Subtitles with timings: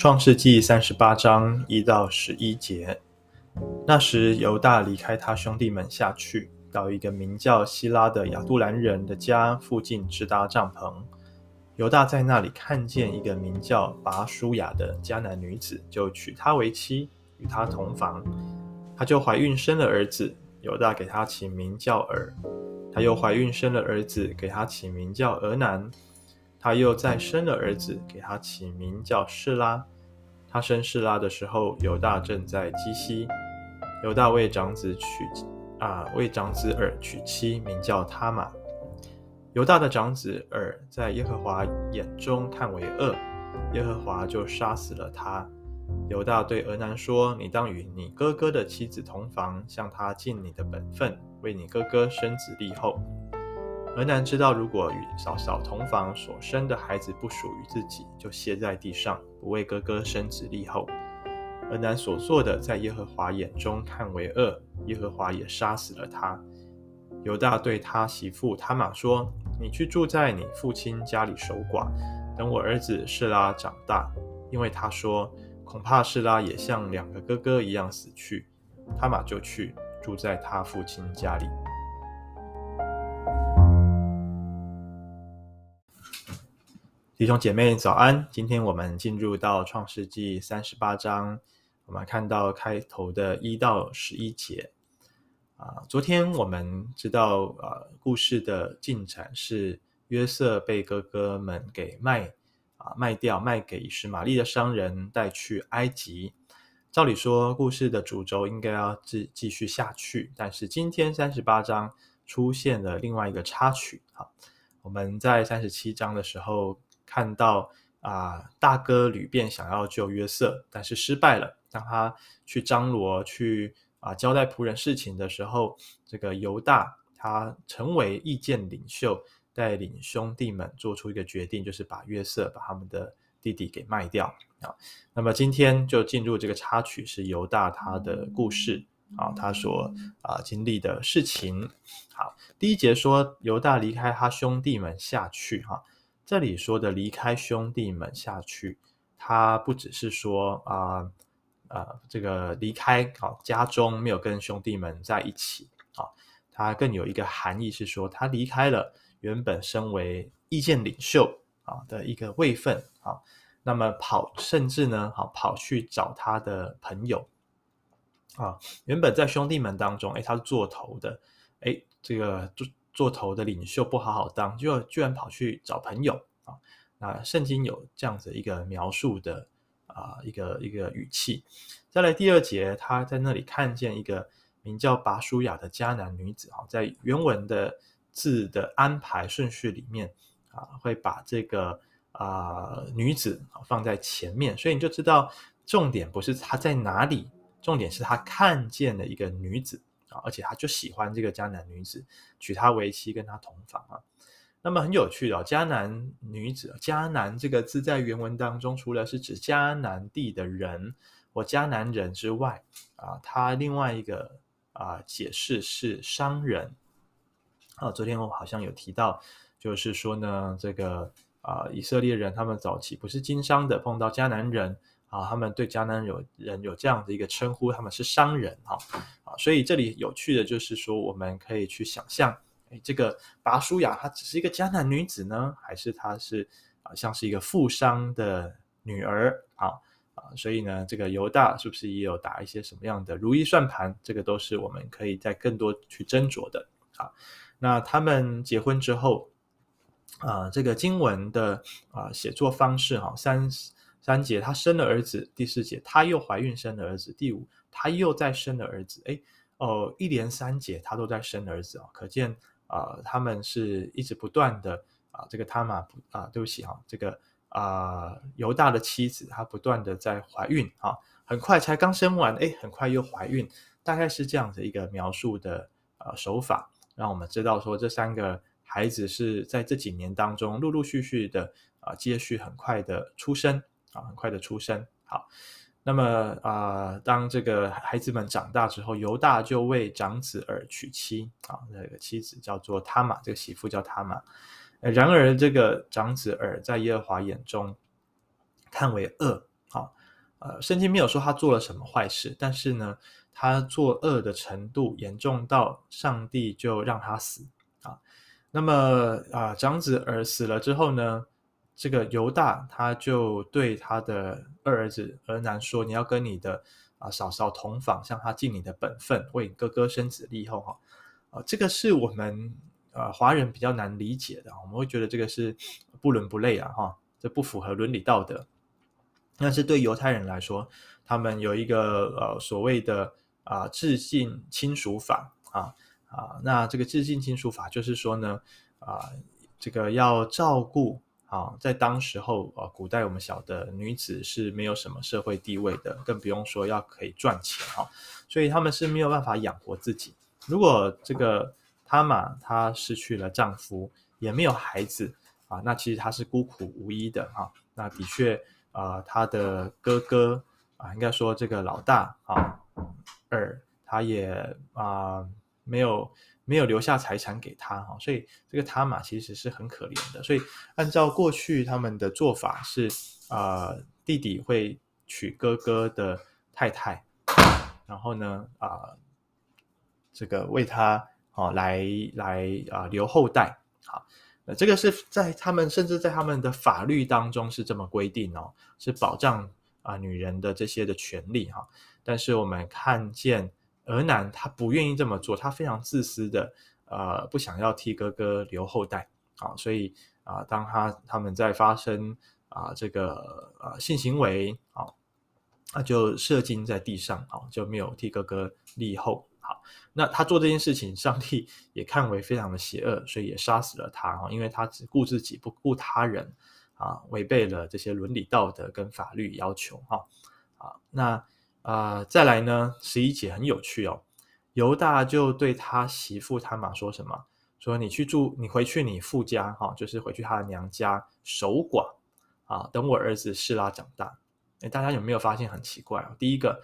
[0.00, 2.98] 创世记三十八章一到十一节。
[3.86, 10.90] 那时，犹大离开他兄弟们下去，到一个名叫希拉的亚杜兰人的家附近支搭帐篷。
[11.76, 18.24] 犹大在那里看见一个名叫拔书雅的迦南女子，就娶她为妻，与她同房。
[18.96, 22.32] 她就怀孕生了儿子，犹大给他起名叫珥。
[22.90, 25.90] 她又怀孕生了儿子，给他起名叫俄南。
[26.60, 29.82] 他又再生了儿子，给他起名叫示拉。
[30.46, 33.26] 他生示拉的时候，犹大正在基西。
[34.04, 35.06] 犹大为长子娶
[35.78, 38.50] 啊，为长子珥娶妻，名叫他玛。
[39.54, 43.14] 犹大的长子珥在耶和华眼中看为恶，
[43.72, 45.48] 耶和华就杀死了他。
[46.08, 53.00] 犹大对俄南说：“你当与你哥哥的妻子同房，向他尽你的本分，为你哥哥生子立后。”
[53.96, 60.86] 俄南知道，如果与嫂嫂同房，所生的孩子不属于自己，就歇在地上，不为哥哥生子立后。
[61.70, 66.40] 俄南所做的，在耶和华眼中看为恶，耶和华也杀死了他。
[67.24, 71.88] 犹大对他媳妇他玛说：“你去住在你父亲家里守寡，
[72.36, 74.10] 等我儿子示拉长大，
[74.50, 75.30] 因为他说
[75.64, 78.46] 恐怕示拉也像两个哥哥一样死去。”
[78.98, 81.44] 他玛就去住在他父亲家里。
[87.20, 91.38] 弟兄姐妹早安，今天我们进入到创世记三十八章，
[91.84, 94.72] 我们看到开头的一到十一节。
[95.58, 102.32] 啊，昨天我们知道，啊，故事的进展是约瑟被哥哥们给卖，
[102.78, 106.32] 啊，卖掉，卖给以实玛利的商人带去埃及。
[106.90, 111.92] 照理说，故事的主轴应该要继继续下去，但是今天三十八章
[112.24, 114.00] 出现了另外一个插曲。
[114.14, 114.26] 啊，
[114.80, 116.80] 我们在三十七章的时候。
[117.10, 117.68] 看到
[118.00, 121.58] 啊、大哥吕便想要救约瑟，但是失败了。
[121.68, 122.14] 当他
[122.46, 125.76] 去张罗去啊、交代仆人事情的时候，
[126.06, 129.20] 这个犹大他成为意见领袖，
[129.52, 134.26] 带领兄弟们做出一个决定，就是把约瑟把他们的弟弟给卖掉
[134.60, 134.72] 啊。
[135.12, 138.86] 那么今天就进入这个插曲，是犹大他的故事
[139.18, 139.92] 啊，他所
[140.22, 141.68] 啊、经历的事情。
[142.14, 145.82] 好，第一节说犹大离开他兄弟们下去哈。
[146.30, 148.78] 这里说的离开兄弟们下去，
[149.18, 151.10] 他不只是说啊啊、
[151.66, 156.06] 呃呃、这个离开啊家中没有跟兄弟们在一起啊，
[156.52, 161.28] 他更有一个含义是说他离开了原本身为意见领袖
[161.64, 163.18] 啊的一个位分啊，
[163.64, 167.28] 那么跑甚至呢好跑去找他的朋友
[168.36, 171.20] 啊，原本在兄弟们当中，哎，他是做头的，
[171.62, 172.64] 哎，这个就。
[172.92, 176.14] 做头的领袖不好好当，就居然跑去找朋友
[176.44, 176.54] 啊！
[176.98, 179.46] 那圣经有这样子一个描述的
[179.86, 181.44] 啊，一个一个语气。
[181.88, 184.28] 再来第二节，他在那里看见一个
[184.62, 187.74] 名叫拔书亚的迦南女子啊，在原文的
[188.12, 190.12] 字的安排顺序里面
[190.50, 191.80] 啊，会把这个
[192.12, 195.32] 啊女子放在前面，所以你就知道
[195.64, 197.30] 重点不是她在哪里，
[197.62, 199.80] 重点是他看见了一个女子。
[200.10, 202.04] 啊，而且他就喜欢这个迦南女子，
[202.38, 203.98] 娶她为妻，跟她同房啊。
[204.62, 210.94] 那么很有趣的哦，迦南女子，迦南这个字在原文当中，除了是指迦南地的人
[211.32, 212.62] 或迦南人之外，
[212.96, 214.38] 啊，它另外一个
[214.74, 216.74] 啊解释是商人。
[217.76, 219.22] 啊，昨天我好像有提到，
[219.58, 221.10] 就是说呢，这个
[221.40, 224.76] 啊以色列人他们早期不是经商的，碰到迦南人。
[225.10, 228.78] 啊，他们对迦南有人有这样的一个称呼，他们是商人哈
[229.24, 232.32] 啊，所以这里有趣的就是说，我们可以去想象，
[232.68, 236.48] 诶，这个拔书亚她只是一个迦南女子呢，还是她是
[236.84, 238.54] 啊像是一个富商的
[238.84, 239.72] 女儿啊
[240.14, 243.92] 啊，所以呢，这个犹大是不是也有打一些什么样的如意算盘？
[244.04, 247.10] 这个都是我们可以在更多去斟酌的啊。
[247.58, 249.28] 那他们结婚之后
[250.20, 251.60] 啊，这个经文的
[251.90, 253.50] 啊写作方式哈三。
[254.00, 259.02] 三节，她生了儿子；第四节，她又怀孕生了儿子；第五，她又再生了儿子。
[259.06, 259.20] 哎，
[259.58, 262.34] 哦，一连三节她都在生儿子啊，可见
[262.66, 267.18] 啊，他、们是一直不断的啊，这个他玛啊，对不起哈，这个
[267.48, 273.48] 啊犹大的妻子她不断的在怀孕啊，很快才刚生完，哎，很快又怀孕，
[273.82, 275.68] 大概是这样的一个描述的
[275.98, 283.60] 呃手法，让我们知道说这三个孩子是在这几年当中陆陆续续的啊接续很快的出生。
[283.92, 284.86] 啊，很快的出生。
[285.04, 285.28] 好，
[285.82, 286.04] 那么
[286.42, 291.30] 啊、当这个孩子们长大之后，犹大就为长子而娶妻。
[291.48, 294.22] 啊，那个妻子叫做他玛，这个媳妇叫他玛。
[294.80, 297.76] 然而，这个长子珥在耶和华眼中
[298.70, 299.90] 看为恶，啊，
[300.38, 302.96] 呃，圣经没有说他做了什么坏事，但是呢，
[303.30, 307.46] 他作恶的程度严重到上帝就让他死
[307.82, 307.98] 啊。
[308.50, 311.26] 那么啊，长子儿死了之后呢，
[311.80, 316.62] 这个犹大他就对他的二儿子俄南说：“你要跟你的
[316.98, 320.78] 啊嫂嫂同房，向他尽你的本分，为你哥哥生子立后。”哈，
[321.30, 322.54] 啊，这个是我们
[322.92, 325.56] 啊华人比较难理解的，我们会觉得这个是
[326.02, 328.46] 不伦不类啊，哈，这不符合伦理道德。
[329.38, 330.68] 但是对犹太人来说，
[331.06, 333.10] 他们有一个呃所谓的
[333.44, 335.74] 啊致敬亲属法啊
[336.08, 338.38] 啊，那这个致敬亲属法就是说呢
[338.80, 339.00] 啊，
[339.58, 341.00] 这个要照顾。
[341.30, 347.88] 啊，在当时候，呃，古代我们晓得女子是没有什么社会地位的，更不用说要可以赚钱哈，
[348.28, 350.12] 所以他们是没有办法养活自己。
[350.46, 351.54] 如果这个
[351.84, 353.88] 他玛她失去了丈夫，
[354.18, 355.14] 也没有孩子
[355.46, 357.52] 啊，那其实她是孤苦无依的哈。
[357.74, 358.42] 那的确
[358.72, 360.42] 啊，她的哥哥
[360.78, 362.58] 啊，应该说这个老大啊，
[363.28, 365.24] 二他也啊
[365.62, 366.10] 没有。
[366.50, 370.20] 没有留下财产给他哈，所以这个他玛其实是很可怜的。
[370.20, 370.40] 所以
[370.74, 372.88] 按照过去他们的做法是，
[373.28, 374.76] 呃，弟弟会
[375.06, 376.20] 娶哥哥的
[376.52, 377.04] 太太，
[377.86, 378.98] 然后呢，啊、呃，
[380.12, 383.56] 这个为他啊来来啊留后代。
[383.86, 384.04] 好，
[384.44, 389.48] 那这个是在他们甚至在他们的法律当中是这么规定哦，是保障
[389.82, 391.68] 啊、女人的这些的权利哈。
[392.02, 393.52] 但是我们看见。
[393.86, 396.52] 俄南他不愿意这么做，他非常自私的，
[396.84, 399.92] 呃，不想要替哥哥留后代啊，所以
[400.22, 402.16] 啊、当他他们在发生
[402.48, 404.86] 啊、这个呃性行为啊，
[405.72, 409.26] 他就射精在地上啊，就没有替哥哥立后。
[409.40, 409.62] 好，
[409.92, 416.32] 那他做这件事情，上帝也看为非常的邪恶，所以也杀死了他啊，因为他只顾自己不顾他人
[416.74, 420.06] 啊，违背了这些伦理道德跟法律要求哈
[420.58, 421.24] 啊，那。
[421.62, 424.02] 啊、再来呢，十一节很有趣哦。
[424.54, 427.26] 犹大就对他媳妇他玛说什么？
[427.58, 431.94] 说你去住，你回去你父家哈、就是回去他的娘家守寡
[432.46, 432.68] 啊。
[432.72, 434.18] 等我儿子示拉长大。
[434.62, 436.16] 诶，大家有没有发现很奇怪哦？
[436.18, 436.60] 第一个，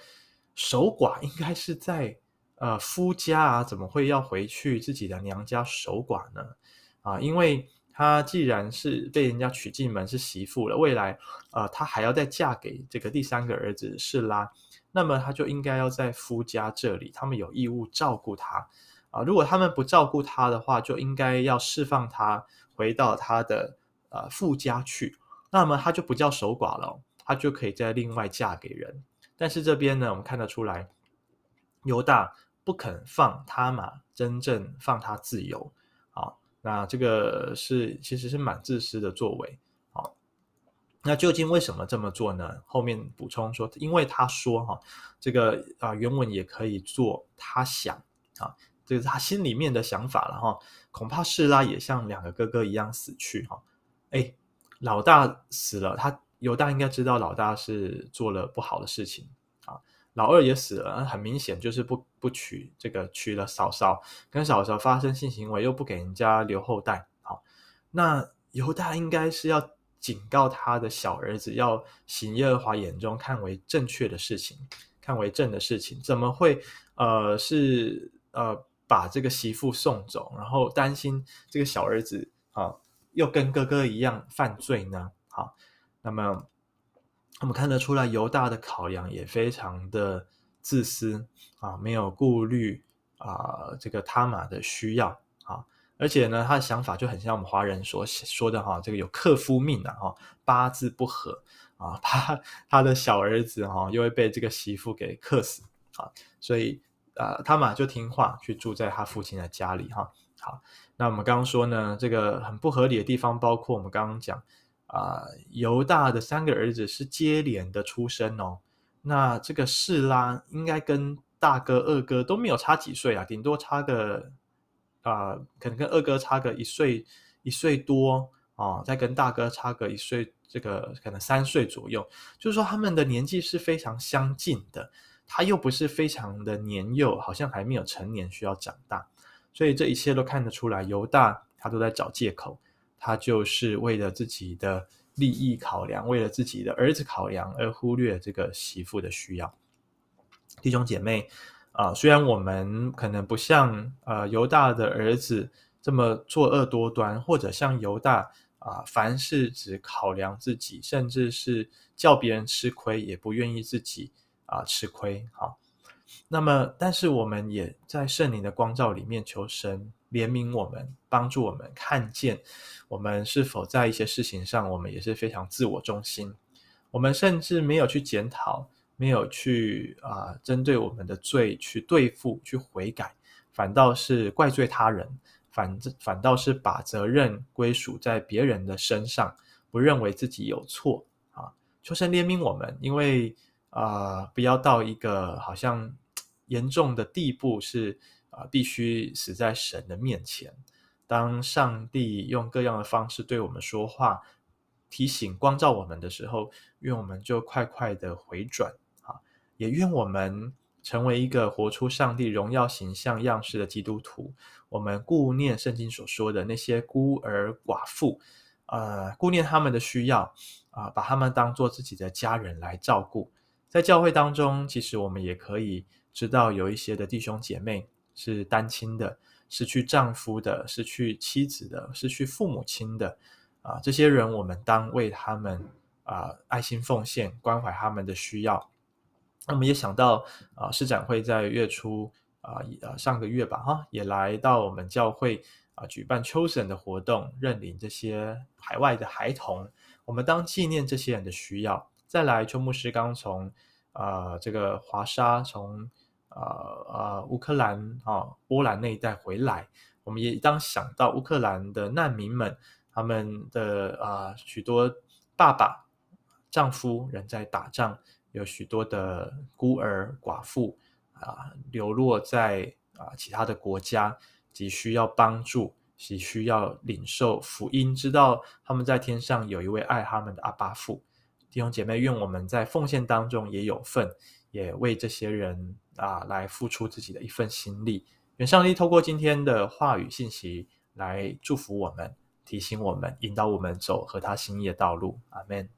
[0.54, 2.16] 守寡应该是在
[2.56, 6.42] 呃夫家啊，怎么会要回去自己的娘家守寡呢？
[7.02, 11.18] 啊，因为他既然是被人家娶进门是媳妇了，未来
[11.52, 14.50] 呃他还要再嫁给这个第三个儿子示拉。
[14.96, 18.66] 那么他就应该要在夫家这里，他们有义务照顾他
[19.10, 19.22] 啊。
[19.22, 23.76] 如果他们不照顾他的话，就应该要释放他回到他的
[24.08, 25.18] 呃父家去。
[25.50, 29.04] 那么他就不叫守寡了，他就可以再另外嫁给人。
[29.36, 30.88] 但是这边呢，我们看得出来，
[31.84, 32.32] 犹大
[32.64, 35.70] 不肯放他嘛，真正放他自由
[36.12, 36.32] 啊。
[36.62, 39.58] 那这个是其实是蛮自私的作为。
[41.06, 42.60] 那究竟为什么这么做呢？
[42.66, 44.80] 后面补充说，因为他说哈，
[45.20, 47.96] 这个啊原文也可以做他想
[48.38, 48.52] 啊，
[48.84, 50.58] 这是他心里面的想法了哈。
[50.90, 53.62] 恐怕示拉也像两个哥哥一样死去哈。
[54.10, 54.34] 哎，
[54.80, 59.28] 老大死了，他犹大应该知道老大是做了不好的事情
[59.64, 59.78] 啊。
[60.14, 67.06] 老二也死了，很明显就是不不娶这个娶了嫂嫂，跟嫂嫂发生性行为，又不给人家留后代。
[67.22, 67.44] 好，
[67.92, 69.70] 那犹大应该是要。
[69.98, 74.56] 警告他的小儿子要行耶和华眼中看为正确的事情，
[75.00, 76.60] 看为正的事情，怎么会
[76.94, 82.74] 呃是呃把这个媳妇送走，然后担心这个小儿子啊
[83.12, 85.10] 又跟哥哥一样犯罪呢？
[85.28, 85.56] 好，
[86.02, 86.46] 那么
[87.40, 90.26] 我们看得出来犹大的考量也非常的
[90.60, 91.26] 自私
[91.58, 92.82] 啊，没有顾虑
[93.18, 95.64] 啊这个他玛的需要啊。
[95.98, 101.42] 而且呢，他的想法就很像我们华人所说的哈，这个有克夫命啊，哈，八字不合
[101.78, 102.38] 啊，怕
[102.68, 105.62] 他的小儿子哈又会被这个媳妇给克死
[105.96, 106.82] 啊，所以
[107.14, 110.12] 呃，他嘛就听话去住在他父亲的家里哈。
[110.38, 110.60] 好，
[110.96, 114.42] 那我们刚刚说呢，这个很不合理的地方，包括我们刚刚讲
[114.88, 118.58] 啊，犹大的三个儿子是接连的出生哦，
[119.00, 124.32] 那这个示拉应该跟大哥、二哥都没有差几岁啊，顶多差个。
[125.08, 127.04] 啊、可能跟二哥差个一岁
[127.42, 132.04] 一岁多啊，再跟大哥差个一岁，这个可能三岁左右，
[132.40, 134.90] 就是说他们的年纪是非常相近的。
[135.24, 139.06] 他又不是非常的年幼，好像还没有成年需要长大，
[139.52, 142.58] 所以这一切都看得出来，犹大他都在找借口，
[142.98, 149.54] 他就是为了自己的利益考量，为了自己的儿子考量而忽略这个媳妇的需要。
[150.60, 151.28] 弟兄姐妹。
[151.76, 155.48] 啊，虽然我们可能不像呃犹大的儿子
[155.82, 164.10] 这么作恶多端，或者像犹大啊、凡事只考量自己，甚至是叫别人吃亏，也不愿意自己
[164.46, 165.24] 啊吃亏。
[165.32, 165.58] 好，
[166.26, 172.40] 那么，但是我们也在圣灵的光照里面求神怜悯我们，帮助我们看见
[172.88, 176.34] 我们是否在一些事情上，我们也是非常自我中心。
[176.90, 178.66] 我们甚至没有去检讨，
[178.96, 183.14] 没有去啊针对我们的罪去对付、去悔改，
[183.52, 185.08] 反倒是怪罪他人。
[185.50, 189.34] 反反倒是把责任归属在别人的身上，
[189.70, 191.50] 不认为自己有错啊！
[191.82, 193.34] 求神怜悯我们，因为
[193.70, 195.90] 啊、不要到一个好像
[196.48, 197.98] 严重的地步是，
[198.28, 200.54] 啊，必须死在神的面前。
[201.06, 204.20] 当上帝用各样的方式对我们说话、
[204.90, 206.50] 提醒、光照我们的时候，
[206.80, 208.70] 愿我们就快快的回转！
[209.56, 210.52] 也愿我们。
[210.82, 214.32] 成为一个活出上帝荣耀形象样式的基督徒，
[214.68, 218.20] 我们顾念圣经所说的那些孤儿寡妇，
[218.66, 220.32] 呃，顾念他们的需要
[220.70, 223.28] 啊、把他们当做自己的家人来照顾。
[223.68, 233.18] 在教会当中，其实我们也可以知道，有一些的弟兄姐妹是单亲的，失去丈夫的，失去妻子的，失去父母亲的
[233.62, 235.68] 啊、这些人我们当为他们
[236.04, 238.70] 啊、爱心奉献，关怀他们的需要。
[239.46, 240.24] 那么也想到
[240.54, 245.40] 啊，施展会在月初啊，啊，上个月吧，哈，也来到我们教会
[245.76, 249.70] 啊，举办 Chosen 的活动，认领这些海外的孩童。
[250.04, 251.88] 我们当纪念这些人的需要。
[252.06, 253.52] 再来，邱牧师刚从
[253.92, 255.90] 啊这个华沙，从
[256.28, 256.42] 啊
[256.88, 259.68] 啊乌克兰啊波兰那一带回来，
[260.02, 262.56] 我们也当想到乌克兰的难民们，
[262.92, 264.92] 他们的啊许多
[265.36, 265.86] 爸爸、
[266.50, 267.98] 丈夫人在打仗。
[268.36, 270.78] 有许多的孤儿寡妇
[271.14, 274.18] 啊，流落在啊其他的国家，
[274.52, 281.02] 急需要帮助，急需要领受福音，知道他们在天上有一位爱他们的阿爸父。
[281.50, 284.10] 弟兄姐妹，愿我们在奉献当中也有份，
[284.50, 288.04] 也为这些人啊来付出自己的一份心力。
[288.36, 292.14] 愿上帝透过今天的话语信息来祝福我们，
[292.44, 295.18] 提醒我们，引导我们走和他心意的道路。
[295.30, 295.70] 阿门。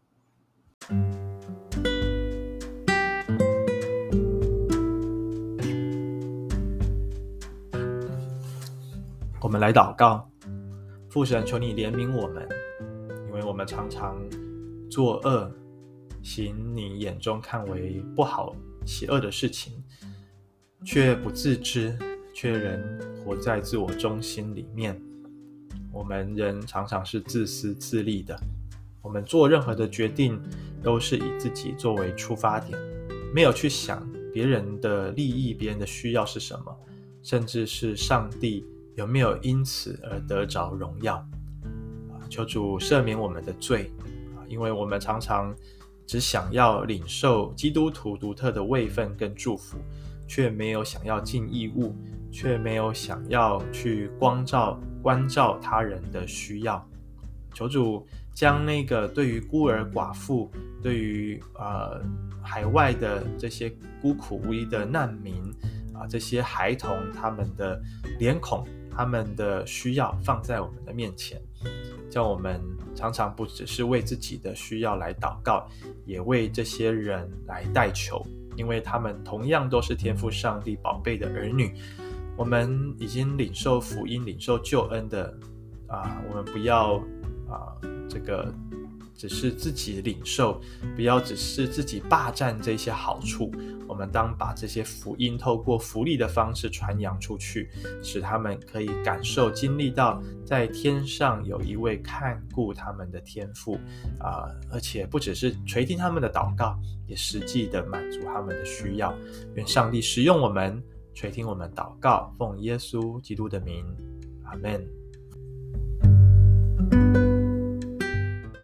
[9.41, 10.29] 我们来祷告，
[11.09, 12.49] 父神，求你怜悯我们，
[13.29, 14.21] 因为我们常常
[14.91, 15.49] 作恶，
[16.25, 18.53] 行你眼中看为不好、
[18.85, 19.73] 邪恶的事情，
[20.85, 21.97] 却不自知，
[22.35, 22.83] 却仍
[23.25, 25.01] 活在自我中心里面。
[25.93, 28.37] 我们人常常是自私自利的，
[29.01, 30.37] 我们做任何的决定
[30.83, 32.77] 都是以自己作为出发点，
[33.33, 36.77] 没有去想别人的利益、别人的需要是什么，
[37.23, 38.67] 甚至是上帝。
[38.99, 41.15] 有没有因此而得着荣耀？
[42.11, 43.93] 啊，求主赦免我们的罪
[44.35, 44.43] 啊！
[44.49, 45.55] 因为我们常常
[46.05, 49.79] 只想要领受基督徒独特的位分跟祝福，
[50.27, 51.95] 却没有想要尽义务，
[52.33, 56.85] 却没有想要去光照、关照他人的需要。
[57.55, 60.51] 求主将那个对于孤儿寡妇、
[60.83, 62.03] 对于呃
[62.43, 65.35] 海外的这些孤苦无依的难民
[65.95, 67.81] 啊，这些孩童他们的
[68.19, 68.67] 脸孔。
[68.99, 71.41] 他们的需要放在我们的面前，
[72.11, 72.61] 叫我们
[72.97, 75.69] 常常不只是为自己的需要来祷告，
[76.05, 78.27] 也为这些人来代求，
[78.57, 81.73] 因为他们同样都是天赋上帝宝贝的儿女。
[82.37, 85.33] 我们已经领受福音、领受救恩的
[85.87, 86.97] 啊，我们不要
[87.49, 87.71] 啊，
[88.11, 88.53] 这个。
[89.19, 90.61] 只是自己领受，
[90.95, 93.53] 不要只是自己霸占这些好处。
[93.89, 97.69] 我们当把这些福音透过福利的方式传扬出去，
[98.03, 103.77] 使他们可以感受、经历到在天上有一位看顾他们的天父
[104.21, 109.13] 啊、而且不只是垂听他们的祷告，也实际的满足他们的需要。
[109.55, 110.81] 愿上帝使用我们，
[111.15, 113.85] 垂听我们祷告，奉耶稣基督的名，
[114.45, 114.98] 阿门。